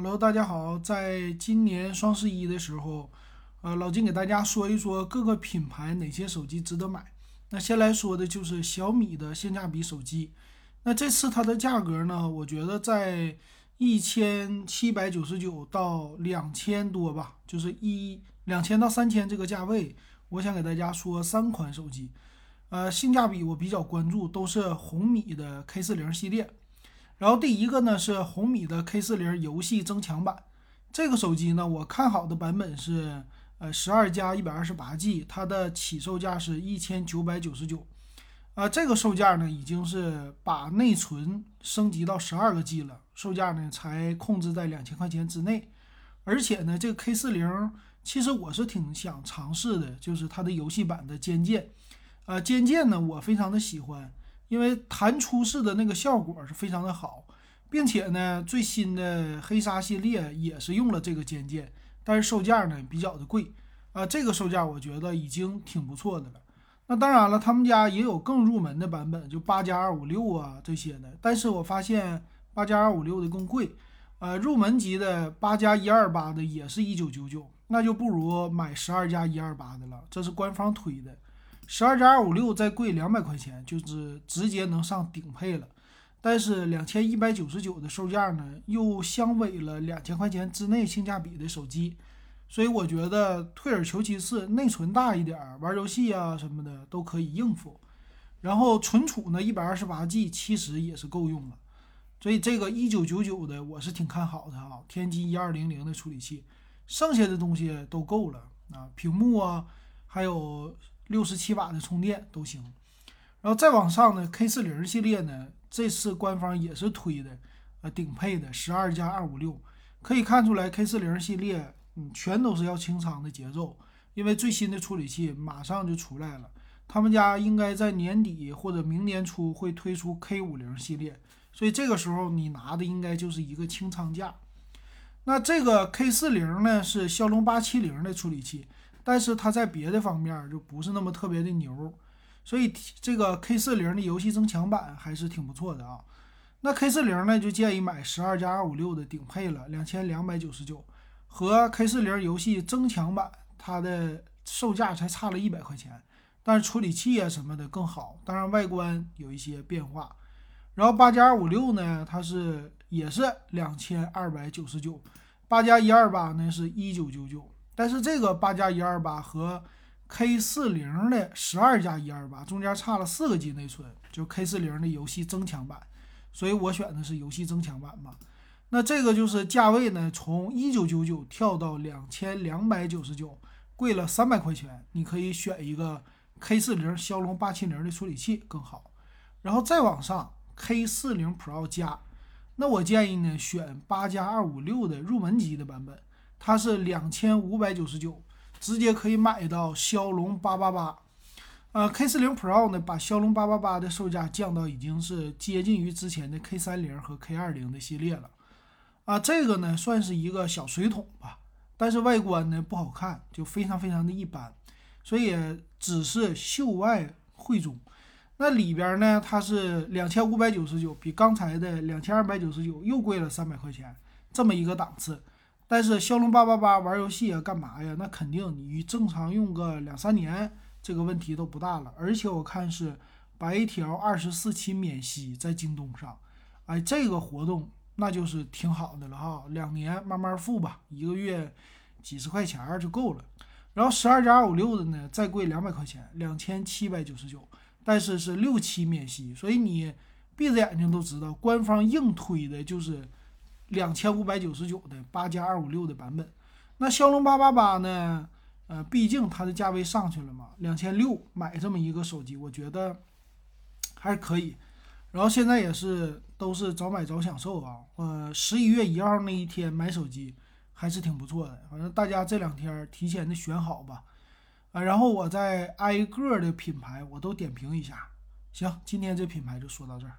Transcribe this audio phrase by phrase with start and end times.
[0.00, 3.10] Hello，大家好，在今年双十一的时候，
[3.62, 7.04] 呃，老金给大家说一说各个品牌哪些手机值得买。
[7.50, 10.30] 那先来说的就是小米的性价比手机。
[10.84, 13.36] 那这次它的价格呢，我觉得在
[13.78, 19.96] 一千七百九十九到两千多吧，就是一两千到三千这个价位。
[20.28, 22.12] 我想给大家说三款手机，
[22.68, 26.48] 呃，性价比我比较关注，都是红米的 K 四零系列。
[27.18, 30.44] 然后第一个呢是红米的 K 四零游戏增强版，
[30.92, 33.24] 这个手机呢我看好的版本是
[33.58, 37.84] 呃十二加一百二十八 G，它的起售价是一千九百九十九，
[38.54, 45.72] 啊这个售价呢已经是把内存升级到十二个 G 了，售价呢才控制在两千块钱之内，
[46.22, 47.72] 而且呢这个 K 四零
[48.04, 51.70] 其实我是挺想尝试的，就是它的游戏版的肩键，
[52.26, 54.12] 啊肩键呢我非常的喜欢。
[54.48, 57.24] 因为弹出式的那个效果是非常的好，
[57.70, 63.52] 并且呢，最新的黑鲨系列也是用了这个肩键，但是售价呢比较的贵
[63.92, 66.40] 啊，这个售价我觉得已经挺不错的了。
[66.86, 73.76] 那当然了，他们家也有更入门的版本，就八加二五六啊这些的，但是我发现八加二五六的更贵，
[74.20, 81.14] 呃，入门级的八加一二八的也是一九九九，那就不如买十二加一二八的了，这是官方推的。
[81.70, 85.68] 十二加二五六再贵两百块钱，就是直接能上顶配了。
[86.18, 91.98] 但是两千一百九十九的售价呢，又相违了两千块钱之内性价比的手机。
[92.48, 97.78] 所以我觉得退而求其次，内存大一点，玩游戏啊什么的都可以应付。
[98.40, 101.58] 然后存储呢，一百二十八 G 其实也是够用了。
[102.18, 106.44] 所以这个一九九九的我是挺看好的啊，天玑一二零零的处理器，
[106.86, 109.66] 剩下的东西都够了啊，屏幕啊，
[110.06, 110.74] 还有。
[111.08, 112.62] 六十七瓦的充电都行，
[113.40, 117.38] 然后再往上呢，K 四零系列呢，这次官方也是推的，
[117.80, 119.60] 呃，顶配的十二加二五六，
[120.02, 123.78] 可以看出来 K 四零系列，嗯，全都是要清仓的节奏，
[124.14, 126.50] 因为最新的处理器马上就出来了，
[126.86, 131.18] 他们家应该在年底或者明年初会推出 K 五零系列，
[131.52, 134.34] 所以这个时候你拿的应该就是一个清仓价。
[135.24, 138.66] 那这个 K 四零呢，是骁龙八七零的处理器。
[139.08, 141.90] 但是它在别的方面就不是那么特别的牛，
[142.44, 142.70] 所以
[143.00, 145.98] 这个 K 四零的游戏增强版还是挺不错的啊。
[146.60, 150.84] 那 K 四零呢，就建议买十二加二五六的顶配了，两千两百九十九，
[151.26, 156.02] 和 K 四零游戏增强版它的售价才差了一百块钱，
[156.42, 160.14] 但是处理器啊什么的更好，当然外观有一些变化。
[160.74, 165.00] 然后八加二五六呢，它是也是两千二百九十九，
[165.48, 167.50] 八加一二八呢是一九九九。
[167.78, 169.62] 但是这个八加一二八和
[170.08, 175.80] K 四零的十二加一二八中间差了四个 G 内存，就 K 四零的游戏增强版，
[176.32, 178.16] 所以我选的是游戏增强版嘛。
[178.70, 183.38] 那这个就是价位呢，从一九九九跳到两千两百九十九，
[183.76, 184.84] 贵了三百块钱。
[184.90, 186.02] 你可以选一个
[186.40, 188.90] K 四零骁龙八七零的处理器更好，
[189.42, 192.00] 然后再往上 K 四零 Pro 加，
[192.56, 195.96] 那我建议呢选八加二五六的入门级的版本。
[196.38, 198.22] 它是两千五百九十九，
[198.60, 200.98] 直接可以买到骁龙八八八，
[201.72, 208.30] 呃，K 四零 Pro 呢，把骁龙八八八的售价降到已经是接近于之前的 K 三零和 K 二零的系列了，
[209.04, 211.38] 啊，这个呢算是一个小水桶吧，
[211.76, 214.52] 但是外观呢不好看，就非常非常的一般，
[215.02, 215.36] 所以
[215.78, 217.78] 只是秀外慧中。
[218.40, 223.94] 那里边呢，它是两千五百九十九，比刚才的两千二百九十九又贵了三百块钱，
[224.32, 225.20] 这么一个档次。
[225.70, 227.94] 但是骁龙八八八玩游戏啊，干嘛呀？
[227.98, 230.50] 那肯定你正常用个两三年，
[230.82, 231.92] 这个问题都不大了。
[231.98, 232.98] 而且我看是
[233.36, 236.18] 白条二十四期免息，在京东上，
[236.64, 239.44] 哎，这个活动那就是挺好的了哈。
[239.50, 241.54] 两年慢慢付吧，一个月
[242.02, 243.22] 几十块钱就够了。
[243.74, 247.46] 然后十二加二五六的呢，再贵两百块钱，两千七百九十九，
[247.84, 249.92] 但是是六期免息，所以你
[250.34, 253.06] 闭着眼睛都知道，官方硬推的就是。
[253.68, 256.30] 两千五百九十九的八加二五六的版本，
[256.78, 258.28] 那骁龙八八八呢？
[258.66, 262.94] 呃，毕竟它的价位上去了嘛，两千六买这么一个手机，我觉得
[263.94, 264.54] 还是可以。
[265.10, 270.34] 然后现在也是都是早买早享受啊，呃，十一月一号那一天买手机
[270.74, 271.62] 还是挺不错的。
[271.70, 274.04] 反正大家这两天提前的选好吧，
[274.72, 278.08] 啊，然后我再挨个的品牌我都点评一下。
[278.52, 280.12] 行，今天这品牌就说到这儿。